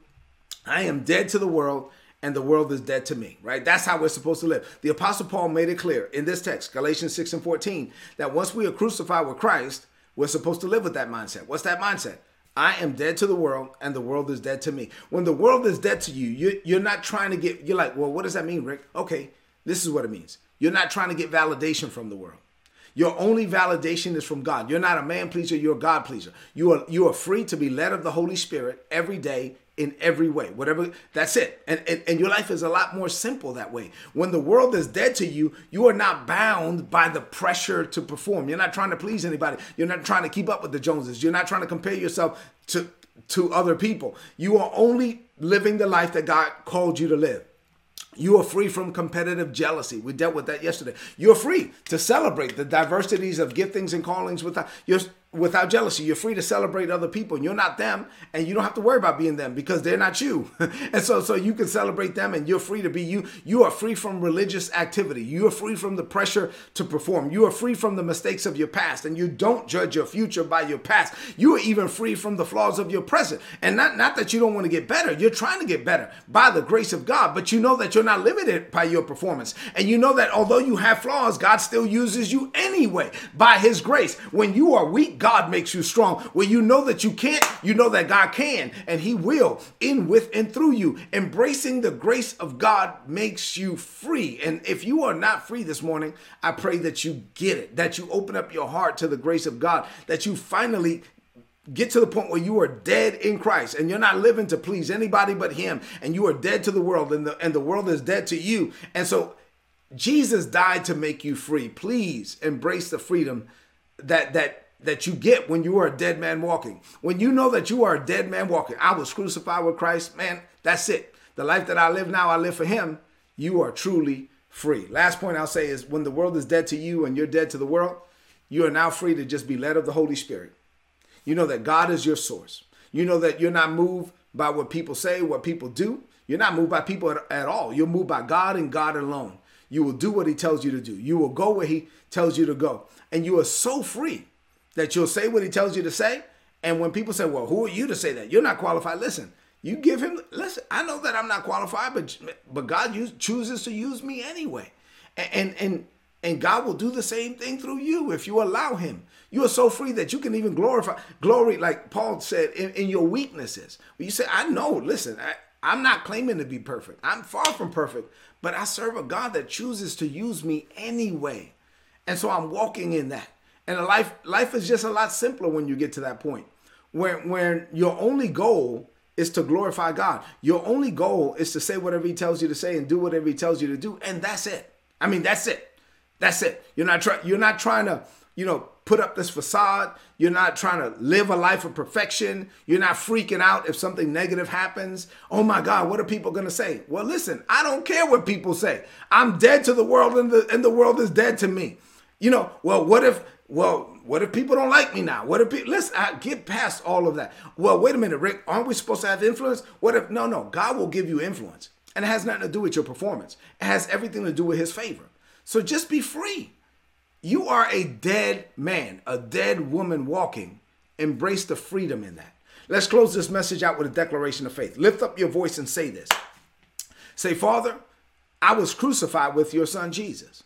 I 0.66 0.82
am 0.82 1.02
dead 1.02 1.30
to 1.30 1.38
the 1.38 1.46
world 1.46 1.90
and 2.22 2.34
the 2.34 2.42
world 2.42 2.72
is 2.72 2.80
dead 2.80 3.06
to 3.06 3.14
me, 3.14 3.38
right? 3.42 3.64
That's 3.64 3.84
how 3.84 4.00
we're 4.00 4.08
supposed 4.08 4.40
to 4.40 4.46
live. 4.46 4.78
The 4.82 4.88
Apostle 4.88 5.26
Paul 5.26 5.48
made 5.48 5.68
it 5.68 5.78
clear 5.78 6.06
in 6.06 6.24
this 6.24 6.42
text, 6.42 6.72
Galatians 6.72 7.14
6 7.14 7.34
and 7.34 7.42
14, 7.42 7.92
that 8.16 8.34
once 8.34 8.54
we 8.54 8.66
are 8.66 8.72
crucified 8.72 9.26
with 9.26 9.38
Christ, 9.38 9.86
we're 10.16 10.26
supposed 10.26 10.60
to 10.62 10.66
live 10.66 10.84
with 10.84 10.94
that 10.94 11.10
mindset. 11.10 11.46
What's 11.46 11.62
that 11.64 11.80
mindset? 11.80 12.18
I 12.56 12.74
am 12.76 12.92
dead 12.92 13.18
to 13.18 13.26
the 13.26 13.34
world 13.34 13.70
and 13.82 13.94
the 13.94 14.00
world 14.00 14.30
is 14.30 14.40
dead 14.40 14.62
to 14.62 14.72
me. 14.72 14.88
When 15.10 15.24
the 15.24 15.32
world 15.32 15.66
is 15.66 15.78
dead 15.78 16.00
to 16.02 16.10
you, 16.10 16.60
you're 16.64 16.80
not 16.80 17.04
trying 17.04 17.30
to 17.30 17.36
get, 17.36 17.66
you're 17.66 17.76
like, 17.76 17.96
well, 17.96 18.10
what 18.10 18.22
does 18.22 18.32
that 18.32 18.46
mean, 18.46 18.64
Rick? 18.64 18.82
Okay, 18.94 19.30
this 19.66 19.84
is 19.84 19.90
what 19.90 20.06
it 20.06 20.10
means. 20.10 20.38
You're 20.58 20.72
not 20.72 20.90
trying 20.90 21.10
to 21.10 21.14
get 21.14 21.30
validation 21.30 21.90
from 21.90 22.08
the 22.08 22.16
world. 22.16 22.38
Your 22.94 23.16
only 23.18 23.46
validation 23.46 24.16
is 24.16 24.24
from 24.24 24.42
God. 24.42 24.70
You're 24.70 24.80
not 24.80 24.96
a 24.96 25.02
man 25.02 25.28
pleaser, 25.28 25.54
you're 25.54 25.76
a 25.76 25.78
God 25.78 26.06
pleaser. 26.06 26.32
You 26.54 26.72
are 26.72 26.84
you 26.88 27.06
are 27.06 27.12
free 27.12 27.44
to 27.44 27.56
be 27.56 27.68
led 27.68 27.92
of 27.92 28.02
the 28.02 28.12
Holy 28.12 28.36
Spirit 28.36 28.86
every 28.90 29.18
day 29.18 29.56
in 29.76 29.94
every 30.00 30.28
way. 30.28 30.50
Whatever, 30.50 30.90
that's 31.12 31.36
it. 31.36 31.62
And, 31.66 31.82
and, 31.86 32.02
and 32.08 32.18
your 32.18 32.30
life 32.30 32.50
is 32.50 32.62
a 32.62 32.68
lot 32.68 32.96
more 32.96 33.08
simple 33.08 33.52
that 33.54 33.72
way. 33.72 33.92
When 34.14 34.30
the 34.30 34.40
world 34.40 34.74
is 34.74 34.86
dead 34.86 35.14
to 35.16 35.26
you, 35.26 35.54
you 35.70 35.86
are 35.86 35.92
not 35.92 36.26
bound 36.26 36.90
by 36.90 37.08
the 37.08 37.20
pressure 37.20 37.84
to 37.84 38.00
perform. 38.00 38.48
You're 38.48 38.58
not 38.58 38.72
trying 38.72 38.90
to 38.90 38.96
please 38.96 39.24
anybody. 39.24 39.62
You're 39.76 39.86
not 39.86 40.04
trying 40.04 40.22
to 40.22 40.28
keep 40.28 40.48
up 40.48 40.62
with 40.62 40.72
the 40.72 40.80
Joneses. 40.80 41.22
You're 41.22 41.32
not 41.32 41.46
trying 41.46 41.60
to 41.60 41.66
compare 41.66 41.94
yourself 41.94 42.42
to, 42.68 42.88
to 43.28 43.52
other 43.52 43.74
people. 43.74 44.16
You 44.36 44.56
are 44.56 44.72
only 44.74 45.22
living 45.38 45.76
the 45.76 45.86
life 45.86 46.12
that 46.14 46.24
God 46.24 46.50
called 46.64 46.98
you 46.98 47.08
to 47.08 47.16
live. 47.16 47.44
You 48.16 48.38
are 48.38 48.44
free 48.44 48.68
from 48.68 48.92
competitive 48.92 49.52
jealousy. 49.52 49.98
We 49.98 50.14
dealt 50.14 50.34
with 50.34 50.46
that 50.46 50.62
yesterday. 50.62 50.94
You're 51.18 51.34
free 51.34 51.72
to 51.90 51.98
celebrate 51.98 52.56
the 52.56 52.64
diversities 52.64 53.38
of 53.38 53.52
giftings 53.52 53.92
and 53.92 54.02
callings 54.02 54.42
without 54.42 54.68
you're 54.86 55.00
without 55.36 55.70
jealousy. 55.70 56.04
You're 56.04 56.16
free 56.16 56.34
to 56.34 56.42
celebrate 56.42 56.90
other 56.90 57.08
people. 57.08 57.42
You're 57.42 57.54
not 57.54 57.78
them, 57.78 58.06
and 58.32 58.46
you 58.46 58.54
don't 58.54 58.64
have 58.64 58.74
to 58.74 58.80
worry 58.80 58.98
about 58.98 59.18
being 59.18 59.36
them 59.36 59.54
because 59.54 59.82
they're 59.82 59.96
not 59.96 60.20
you. 60.20 60.50
and 60.58 61.02
so, 61.02 61.20
so 61.20 61.34
you 61.34 61.54
can 61.54 61.66
celebrate 61.66 62.14
them, 62.14 62.34
and 62.34 62.48
you're 62.48 62.58
free 62.58 62.82
to 62.82 62.90
be 62.90 63.02
you. 63.02 63.26
You 63.44 63.62
are 63.64 63.70
free 63.70 63.94
from 63.94 64.20
religious 64.20 64.72
activity. 64.72 65.22
You 65.22 65.46
are 65.46 65.50
free 65.50 65.76
from 65.76 65.96
the 65.96 66.04
pressure 66.04 66.52
to 66.74 66.84
perform. 66.84 67.30
You 67.30 67.44
are 67.46 67.50
free 67.50 67.74
from 67.74 67.96
the 67.96 68.02
mistakes 68.02 68.46
of 68.46 68.56
your 68.56 68.68
past, 68.68 69.04
and 69.04 69.16
you 69.16 69.28
don't 69.28 69.68
judge 69.68 69.94
your 69.94 70.06
future 70.06 70.44
by 70.44 70.62
your 70.62 70.78
past. 70.78 71.14
You 71.36 71.54
are 71.54 71.60
even 71.60 71.88
free 71.88 72.14
from 72.14 72.36
the 72.36 72.44
flaws 72.44 72.78
of 72.78 72.90
your 72.90 73.02
present. 73.02 73.40
And 73.62 73.76
not 73.76 73.96
not 73.96 74.16
that 74.16 74.32
you 74.32 74.40
don't 74.40 74.54
want 74.54 74.64
to 74.64 74.70
get 74.70 74.88
better. 74.88 75.12
You're 75.12 75.30
trying 75.30 75.60
to 75.60 75.66
get 75.66 75.84
better 75.84 76.10
by 76.28 76.50
the 76.50 76.62
grace 76.62 76.92
of 76.92 77.06
God, 77.06 77.34
but 77.34 77.52
you 77.52 77.60
know 77.60 77.76
that 77.76 77.94
you're 77.94 78.04
not 78.04 78.24
limited 78.24 78.70
by 78.70 78.84
your 78.84 79.02
performance, 79.02 79.54
and 79.74 79.88
you 79.88 79.98
know 79.98 80.14
that 80.14 80.30
although 80.30 80.58
you 80.58 80.76
have 80.76 81.00
flaws, 81.00 81.38
God 81.38 81.58
still 81.58 81.86
uses 81.86 82.32
you 82.32 82.50
anyway 82.54 83.10
by 83.34 83.58
His 83.58 83.80
grace. 83.80 84.16
When 84.30 84.54
you 84.54 84.74
are 84.74 84.86
weak, 84.86 85.18
God 85.18 85.25
makes 85.50 85.74
you 85.74 85.82
strong. 85.82 86.20
When 86.32 86.48
you 86.48 86.62
know 86.62 86.84
that 86.84 87.02
you 87.02 87.10
can't, 87.10 87.44
you 87.62 87.74
know 87.74 87.88
that 87.88 88.08
God 88.08 88.28
can 88.28 88.70
and 88.86 89.00
He 89.00 89.14
will 89.14 89.60
in, 89.80 90.06
with, 90.06 90.30
and 90.32 90.52
through 90.52 90.72
you. 90.72 90.98
Embracing 91.12 91.80
the 91.80 91.90
grace 91.90 92.34
of 92.34 92.58
God 92.58 92.94
makes 93.08 93.56
you 93.56 93.76
free. 93.76 94.40
And 94.44 94.64
if 94.66 94.84
you 94.84 95.04
are 95.04 95.14
not 95.14 95.46
free 95.46 95.62
this 95.62 95.82
morning, 95.82 96.14
I 96.42 96.52
pray 96.52 96.78
that 96.78 97.04
you 97.04 97.24
get 97.34 97.58
it, 97.58 97.76
that 97.76 97.98
you 97.98 98.08
open 98.10 98.36
up 98.36 98.54
your 98.54 98.68
heart 98.68 98.96
to 98.98 99.08
the 99.08 99.16
grace 99.16 99.46
of 99.46 99.58
God, 99.58 99.86
that 100.06 100.26
you 100.26 100.36
finally 100.36 101.02
get 101.72 101.90
to 101.90 102.00
the 102.00 102.06
point 102.06 102.30
where 102.30 102.40
you 102.40 102.60
are 102.60 102.68
dead 102.68 103.14
in 103.14 103.38
Christ 103.38 103.74
and 103.74 103.90
you're 103.90 103.98
not 103.98 104.18
living 104.18 104.46
to 104.48 104.56
please 104.56 104.90
anybody 104.90 105.34
but 105.34 105.54
him 105.54 105.80
and 106.00 106.14
you 106.14 106.24
are 106.26 106.32
dead 106.32 106.62
to 106.64 106.70
the 106.70 106.80
world 106.80 107.12
and 107.12 107.26
the 107.26 107.36
and 107.38 107.52
the 107.52 107.60
world 107.60 107.88
is 107.88 108.00
dead 108.00 108.28
to 108.28 108.36
you. 108.36 108.72
And 108.94 109.06
so 109.06 109.34
Jesus 109.94 110.46
died 110.46 110.84
to 110.84 110.94
make 110.94 111.24
you 111.24 111.34
free. 111.34 111.68
Please 111.68 112.36
embrace 112.40 112.90
the 112.90 113.00
freedom 113.00 113.48
that 113.98 114.32
that 114.34 114.65
that 114.80 115.06
you 115.06 115.14
get 115.14 115.48
when 115.48 115.64
you 115.64 115.78
are 115.78 115.86
a 115.86 115.96
dead 115.96 116.18
man 116.18 116.42
walking. 116.42 116.80
When 117.00 117.20
you 117.20 117.32
know 117.32 117.50
that 117.50 117.70
you 117.70 117.84
are 117.84 117.96
a 117.96 118.04
dead 118.04 118.30
man 118.30 118.48
walking. 118.48 118.76
I 118.80 118.96
was 118.96 119.12
crucified 119.12 119.64
with 119.64 119.76
Christ, 119.76 120.16
man, 120.16 120.42
that's 120.62 120.88
it. 120.88 121.14
The 121.34 121.44
life 121.44 121.66
that 121.66 121.78
I 121.78 121.88
live 121.88 122.08
now, 122.08 122.28
I 122.28 122.36
live 122.36 122.54
for 122.54 122.64
him. 122.64 122.98
You 123.36 123.60
are 123.62 123.70
truly 123.70 124.30
free. 124.48 124.86
Last 124.88 125.20
point 125.20 125.36
I'll 125.36 125.46
say 125.46 125.66
is 125.66 125.86
when 125.86 126.04
the 126.04 126.10
world 126.10 126.36
is 126.36 126.44
dead 126.44 126.66
to 126.68 126.76
you 126.76 127.04
and 127.04 127.16
you're 127.16 127.26
dead 127.26 127.50
to 127.50 127.58
the 127.58 127.66
world, 127.66 127.96
you 128.48 128.64
are 128.64 128.70
now 128.70 128.90
free 128.90 129.14
to 129.14 129.24
just 129.24 129.46
be 129.46 129.56
led 129.56 129.76
of 129.76 129.86
the 129.86 129.92
Holy 129.92 130.16
Spirit. 130.16 130.52
You 131.24 131.34
know 131.34 131.46
that 131.46 131.64
God 131.64 131.90
is 131.90 132.06
your 132.06 132.16
source. 132.16 132.64
You 132.92 133.04
know 133.04 133.18
that 133.18 133.40
you're 133.40 133.50
not 133.50 133.72
moved 133.72 134.12
by 134.32 134.50
what 134.50 134.70
people 134.70 134.94
say, 134.94 135.20
what 135.22 135.42
people 135.42 135.68
do. 135.68 136.04
You're 136.26 136.38
not 136.38 136.54
moved 136.54 136.70
by 136.70 136.80
people 136.80 137.10
at, 137.10 137.18
at, 137.30 137.48
all. 137.48 137.72
You're 137.72 137.86
moved 137.86 138.08
by 138.08 138.22
God 138.22 138.56
and 138.56 138.72
God 138.72 138.96
alone. 138.96 139.38
You 139.68 139.82
will 139.82 139.92
do 139.92 140.10
what 140.10 140.26
He 140.26 140.34
tells 140.34 140.64
you 140.64 140.70
to 140.70 140.80
do. 140.80 140.94
You 140.94 141.18
will 141.18 141.28
go 141.28 141.50
where 141.50 141.66
He 141.66 141.88
tells 142.10 142.38
you 142.38 142.46
to 142.46 142.54
go. 142.54 142.86
And 143.12 143.24
you 143.24 143.38
are 143.38 143.44
so 143.44 143.82
free 143.82 144.26
that 144.76 144.94
you'll 144.94 145.06
say 145.06 145.28
what 145.28 145.42
He 145.42 145.48
tells 145.48 145.76
you 145.76 145.82
to 145.82 145.90
say. 145.90 146.22
And 146.62 146.80
when 146.80 146.92
people 146.92 147.12
say, 147.12 147.24
Well, 147.24 147.46
who 147.46 147.66
are 147.66 147.70
you 147.70 147.86
to 147.88 147.96
say 147.96 148.12
that? 148.12 148.30
You're 148.30 148.42
not 148.42 148.58
qualified. 148.58 149.00
Listen, 149.00 149.32
you 149.62 149.76
give 149.76 150.00
Him, 150.00 150.20
listen, 150.30 150.62
I 150.70 150.84
know 150.84 151.00
that 151.02 151.16
I'm 151.16 151.28
not 151.28 151.44
qualified, 151.44 151.94
but, 151.94 152.16
but 152.52 152.66
God 152.66 152.94
use, 152.94 153.12
chooses 153.18 153.64
to 153.64 153.72
use 153.72 154.02
me 154.02 154.22
anyway. 154.22 154.72
And, 155.16 155.54
and, 155.58 155.86
and 156.22 156.40
God 156.40 156.64
will 156.64 156.74
do 156.74 156.90
the 156.90 157.02
same 157.02 157.34
thing 157.34 157.58
through 157.58 157.78
you 157.78 158.12
if 158.12 158.26
you 158.26 158.42
allow 158.42 158.76
Him. 158.76 159.04
You 159.30 159.44
are 159.44 159.48
so 159.48 159.68
free 159.68 159.92
that 159.92 160.12
you 160.12 160.18
can 160.18 160.34
even 160.34 160.54
glorify, 160.54 160.98
glory, 161.20 161.56
like 161.56 161.90
Paul 161.90 162.20
said, 162.20 162.50
in, 162.50 162.70
in 162.70 162.88
your 162.88 163.06
weaknesses. 163.06 163.78
You 163.98 164.10
say, 164.10 164.24
I 164.30 164.48
know, 164.48 164.70
listen, 164.70 165.18
I, 165.20 165.34
I'm 165.62 165.82
not 165.82 166.04
claiming 166.04 166.38
to 166.38 166.44
be 166.44 166.58
perfect. 166.58 167.00
I'm 167.02 167.22
far 167.22 167.46
from 167.46 167.70
perfect, 167.70 168.12
but 168.40 168.54
I 168.54 168.64
serve 168.64 168.96
a 168.96 169.02
God 169.02 169.32
that 169.32 169.48
chooses 169.48 169.96
to 169.96 170.06
use 170.06 170.44
me 170.44 170.68
anyway. 170.76 171.54
And 172.06 172.18
so 172.18 172.30
I'm 172.30 172.50
walking 172.50 172.92
in 172.92 173.08
that. 173.08 173.28
And 173.66 173.84
life 173.84 174.12
life 174.24 174.54
is 174.54 174.68
just 174.68 174.84
a 174.84 174.90
lot 174.90 175.12
simpler 175.12 175.48
when 175.48 175.68
you 175.68 175.76
get 175.76 175.92
to 175.94 176.00
that 176.00 176.20
point. 176.20 176.46
When 176.92 177.28
when 177.28 177.66
your 177.72 177.98
only 178.00 178.28
goal 178.28 178.90
is 179.16 179.30
to 179.30 179.42
glorify 179.42 179.92
God. 179.92 180.22
Your 180.40 180.64
only 180.66 180.90
goal 180.90 181.34
is 181.38 181.52
to 181.52 181.60
say 181.60 181.76
whatever 181.76 182.06
he 182.06 182.14
tells 182.14 182.42
you 182.42 182.48
to 182.48 182.54
say 182.54 182.76
and 182.76 182.86
do 182.86 182.98
whatever 182.98 183.26
he 183.26 183.34
tells 183.34 183.62
you 183.62 183.68
to 183.68 183.76
do 183.76 183.98
and 184.02 184.22
that's 184.22 184.46
it. 184.46 184.72
I 185.00 185.06
mean, 185.06 185.22
that's 185.22 185.46
it. 185.46 185.78
That's 186.18 186.42
it. 186.42 186.64
You're 186.74 186.86
not 186.86 187.02
trying. 187.02 187.26
You're 187.26 187.38
not 187.38 187.58
trying 187.58 187.86
to, 187.86 188.02
you 188.34 188.46
know, 188.46 188.68
put 188.84 189.00
up 189.00 189.16
this 189.16 189.28
facade. 189.28 189.94
You're 190.16 190.30
not 190.30 190.56
trying 190.56 190.80
to 190.80 190.98
live 190.98 191.28
a 191.28 191.36
life 191.36 191.64
of 191.64 191.74
perfection. 191.74 192.48
You're 192.64 192.80
not 192.80 192.94
freaking 192.94 193.40
out 193.40 193.68
if 193.68 193.76
something 193.76 194.12
negative 194.12 194.48
happens. 194.48 195.08
Oh 195.30 195.42
my 195.42 195.60
God, 195.60 195.90
what 195.90 196.00
are 196.00 196.04
people 196.04 196.30
going 196.30 196.46
to 196.46 196.50
say? 196.50 196.82
Well, 196.88 197.04
listen, 197.04 197.44
I 197.48 197.62
don't 197.62 197.84
care 197.84 198.06
what 198.06 198.24
people 198.24 198.54
say. 198.54 198.84
I'm 199.10 199.38
dead 199.38 199.64
to 199.64 199.74
the 199.74 199.84
world, 199.84 200.16
and 200.16 200.30
the 200.30 200.46
and 200.50 200.64
the 200.64 200.70
world 200.70 201.00
is 201.00 201.10
dead 201.10 201.36
to 201.38 201.48
me. 201.48 201.76
You 202.18 202.30
know. 202.30 202.50
Well, 202.62 202.84
what 202.84 203.04
if? 203.04 203.22
Well, 203.48 203.96
what 204.04 204.22
if 204.22 204.32
people 204.32 204.56
don't 204.56 204.70
like 204.70 204.94
me 204.94 205.02
now? 205.02 205.24
What 205.24 205.40
if 205.40 205.50
people, 205.50 205.70
listen, 205.70 205.94
I 205.96 206.14
get 206.14 206.46
past 206.46 206.84
all 206.84 207.06
of 207.06 207.14
that. 207.14 207.32
Well, 207.56 207.78
wait 207.78 207.94
a 207.94 207.98
minute, 207.98 208.18
Rick, 208.18 208.42
aren't 208.46 208.66
we 208.66 208.74
supposed 208.74 209.02
to 209.02 209.06
have 209.06 209.22
influence? 209.22 209.60
What 209.80 209.94
if, 209.94 210.10
no, 210.10 210.26
no, 210.26 210.44
God 210.44 210.76
will 210.76 210.88
give 210.88 211.08
you 211.08 211.20
influence. 211.20 211.70
And 211.94 212.04
it 212.04 212.08
has 212.08 212.24
nothing 212.24 212.42
to 212.42 212.48
do 212.48 212.60
with 212.60 212.74
your 212.74 212.84
performance. 212.84 213.36
It 213.60 213.64
has 213.64 213.88
everything 213.88 214.24
to 214.24 214.32
do 214.32 214.44
with 214.44 214.58
his 214.58 214.72
favor. 214.72 215.04
So 215.44 215.62
just 215.62 215.88
be 215.88 216.00
free. 216.00 216.50
You 217.22 217.48
are 217.48 217.68
a 217.70 217.84
dead 217.84 218.46
man, 218.56 219.00
a 219.06 219.16
dead 219.16 219.70
woman 219.72 220.06
walking. 220.06 220.60
Embrace 220.98 221.44
the 221.44 221.56
freedom 221.56 222.04
in 222.04 222.16
that. 222.16 222.34
Let's 222.68 222.86
close 222.86 223.14
this 223.14 223.30
message 223.30 223.62
out 223.62 223.78
with 223.78 223.86
a 223.86 223.90
declaration 223.90 224.44
of 224.44 224.52
faith. 224.52 224.76
Lift 224.76 225.02
up 225.02 225.18
your 225.18 225.28
voice 225.28 225.56
and 225.56 225.68
say 225.68 225.88
this. 225.88 226.08
Say, 227.14 227.32
Father, 227.32 227.76
I 228.42 228.54
was 228.54 228.74
crucified 228.74 229.34
with 229.34 229.54
your 229.54 229.66
son 229.66 229.92
Jesus. 229.92 230.42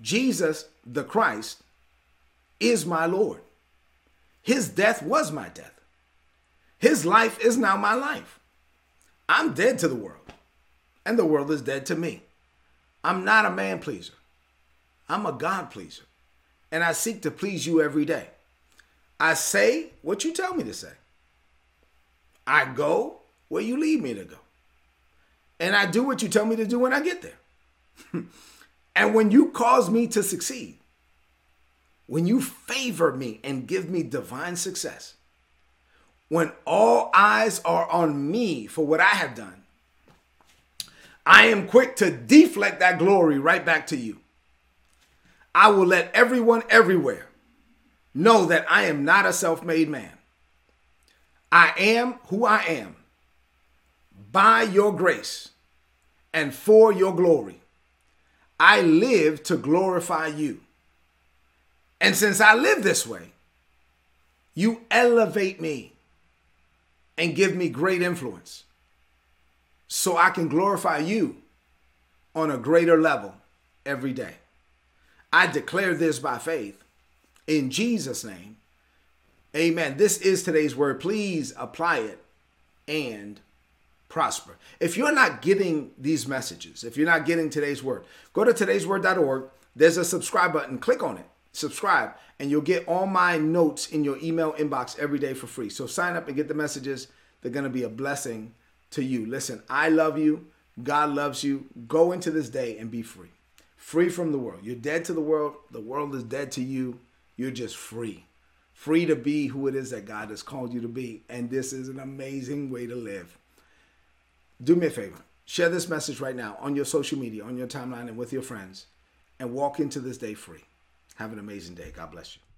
Jesus, 0.00 0.66
the 0.84 1.04
Christ, 1.04 1.62
is 2.62 2.86
my 2.86 3.06
Lord. 3.06 3.40
His 4.40 4.68
death 4.68 5.02
was 5.02 5.30
my 5.30 5.48
death. 5.48 5.80
His 6.78 7.06
life 7.06 7.38
is 7.40 7.56
now 7.56 7.76
my 7.76 7.94
life. 7.94 8.40
I'm 9.28 9.54
dead 9.54 9.78
to 9.80 9.88
the 9.88 9.94
world, 9.94 10.32
and 11.06 11.18
the 11.18 11.24
world 11.24 11.50
is 11.50 11.62
dead 11.62 11.86
to 11.86 11.94
me. 11.94 12.22
I'm 13.04 13.24
not 13.24 13.46
a 13.46 13.50
man 13.50 13.78
pleaser. 13.78 14.14
I'm 15.08 15.26
a 15.26 15.32
God 15.32 15.70
pleaser. 15.70 16.02
And 16.70 16.82
I 16.82 16.92
seek 16.92 17.22
to 17.22 17.30
please 17.30 17.66
you 17.66 17.82
every 17.82 18.04
day. 18.04 18.28
I 19.20 19.34
say 19.34 19.90
what 20.02 20.24
you 20.24 20.32
tell 20.32 20.54
me 20.54 20.64
to 20.64 20.72
say. 20.72 20.92
I 22.46 22.64
go 22.64 23.20
where 23.48 23.62
you 23.62 23.78
lead 23.78 24.02
me 24.02 24.14
to 24.14 24.24
go. 24.24 24.36
And 25.60 25.76
I 25.76 25.86
do 25.86 26.02
what 26.02 26.22
you 26.22 26.28
tell 26.28 26.46
me 26.46 26.56
to 26.56 26.66
do 26.66 26.78
when 26.78 26.92
I 26.92 27.00
get 27.00 27.22
there. 27.22 28.22
and 28.96 29.14
when 29.14 29.30
you 29.30 29.50
cause 29.50 29.90
me 29.90 30.08
to 30.08 30.22
succeed, 30.22 30.78
when 32.12 32.26
you 32.26 32.42
favor 32.42 33.10
me 33.10 33.40
and 33.42 33.66
give 33.66 33.88
me 33.88 34.02
divine 34.02 34.54
success, 34.54 35.14
when 36.28 36.52
all 36.66 37.10
eyes 37.14 37.58
are 37.60 37.90
on 37.90 38.30
me 38.30 38.66
for 38.66 38.84
what 38.84 39.00
I 39.00 39.14
have 39.14 39.34
done, 39.34 39.62
I 41.24 41.46
am 41.46 41.66
quick 41.66 41.96
to 41.96 42.10
deflect 42.10 42.80
that 42.80 42.98
glory 42.98 43.38
right 43.38 43.64
back 43.64 43.86
to 43.86 43.96
you. 43.96 44.18
I 45.54 45.70
will 45.70 45.86
let 45.86 46.14
everyone 46.14 46.64
everywhere 46.68 47.28
know 48.12 48.44
that 48.44 48.70
I 48.70 48.82
am 48.82 49.06
not 49.06 49.24
a 49.24 49.32
self 49.32 49.64
made 49.64 49.88
man. 49.88 50.12
I 51.50 51.72
am 51.78 52.16
who 52.26 52.44
I 52.44 52.58
am 52.64 52.94
by 54.30 54.64
your 54.64 54.94
grace 54.94 55.48
and 56.34 56.52
for 56.52 56.92
your 56.92 57.16
glory. 57.16 57.62
I 58.60 58.82
live 58.82 59.42
to 59.44 59.56
glorify 59.56 60.26
you. 60.26 60.60
And 62.02 62.16
since 62.16 62.40
I 62.40 62.54
live 62.54 62.82
this 62.82 63.06
way, 63.06 63.30
you 64.54 64.82
elevate 64.90 65.60
me 65.60 65.92
and 67.16 67.36
give 67.36 67.54
me 67.54 67.68
great 67.68 68.02
influence 68.02 68.64
so 69.86 70.16
I 70.16 70.30
can 70.30 70.48
glorify 70.48 70.98
you 70.98 71.36
on 72.34 72.50
a 72.50 72.58
greater 72.58 73.00
level 73.00 73.36
every 73.86 74.12
day. 74.12 74.34
I 75.32 75.46
declare 75.46 75.94
this 75.94 76.18
by 76.18 76.38
faith 76.38 76.82
in 77.46 77.70
Jesus' 77.70 78.24
name. 78.24 78.56
Amen. 79.54 79.96
This 79.96 80.18
is 80.18 80.42
today's 80.42 80.74
word. 80.74 80.98
Please 80.98 81.52
apply 81.56 81.98
it 81.98 82.22
and 82.88 83.38
prosper. 84.08 84.56
If 84.80 84.96
you're 84.96 85.14
not 85.14 85.40
getting 85.40 85.92
these 85.96 86.26
messages, 86.26 86.82
if 86.82 86.96
you're 86.96 87.06
not 87.06 87.26
getting 87.26 87.48
today's 87.48 87.82
word, 87.82 88.04
go 88.32 88.42
to 88.44 88.52
today'sword.org. 88.52 89.44
There's 89.76 89.96
a 89.98 90.04
subscribe 90.04 90.52
button. 90.52 90.78
Click 90.78 91.02
on 91.02 91.18
it, 91.18 91.26
subscribe, 91.52 92.14
and 92.38 92.50
you'll 92.50 92.62
get 92.62 92.88
all 92.88 93.06
my 93.06 93.38
notes 93.38 93.88
in 93.88 94.04
your 94.04 94.18
email 94.22 94.52
inbox 94.54 94.98
every 94.98 95.18
day 95.18 95.34
for 95.34 95.46
free. 95.46 95.68
So 95.68 95.86
sign 95.86 96.16
up 96.16 96.26
and 96.26 96.36
get 96.36 96.48
the 96.48 96.54
messages. 96.54 97.08
They're 97.40 97.52
going 97.52 97.64
to 97.64 97.70
be 97.70 97.84
a 97.84 97.88
blessing 97.88 98.54
to 98.90 99.02
you. 99.02 99.26
Listen, 99.26 99.62
I 99.68 99.88
love 99.88 100.18
you. 100.18 100.46
God 100.82 101.10
loves 101.10 101.44
you. 101.44 101.66
Go 101.86 102.12
into 102.12 102.30
this 102.30 102.48
day 102.48 102.78
and 102.78 102.90
be 102.90 103.02
free. 103.02 103.30
Free 103.76 104.08
from 104.08 104.32
the 104.32 104.38
world. 104.38 104.60
You're 104.62 104.76
dead 104.76 105.04
to 105.06 105.12
the 105.12 105.20
world. 105.20 105.54
The 105.70 105.80
world 105.80 106.14
is 106.14 106.22
dead 106.22 106.52
to 106.52 106.62
you. 106.62 107.00
You're 107.36 107.50
just 107.50 107.76
free. 107.76 108.26
Free 108.72 109.06
to 109.06 109.16
be 109.16 109.48
who 109.48 109.66
it 109.68 109.74
is 109.74 109.90
that 109.90 110.06
God 110.06 110.30
has 110.30 110.42
called 110.42 110.72
you 110.72 110.80
to 110.80 110.88
be. 110.88 111.22
And 111.28 111.50
this 111.50 111.72
is 111.72 111.88
an 111.88 112.00
amazing 112.00 112.70
way 112.70 112.86
to 112.86 112.96
live. 112.96 113.36
Do 114.62 114.76
me 114.76 114.86
a 114.86 114.90
favor. 114.90 115.18
Share 115.44 115.68
this 115.68 115.88
message 115.88 116.20
right 116.20 116.36
now 116.36 116.56
on 116.60 116.76
your 116.76 116.84
social 116.84 117.18
media, 117.18 117.44
on 117.44 117.58
your 117.58 117.66
timeline, 117.66 118.08
and 118.08 118.16
with 118.16 118.32
your 118.32 118.42
friends. 118.42 118.86
And 119.38 119.52
walk 119.52 119.80
into 119.80 120.00
this 120.00 120.18
day 120.18 120.34
free. 120.34 120.64
Have 121.16 121.32
an 121.32 121.38
amazing 121.38 121.74
day. 121.74 121.92
God 121.94 122.10
bless 122.10 122.36
you. 122.36 122.51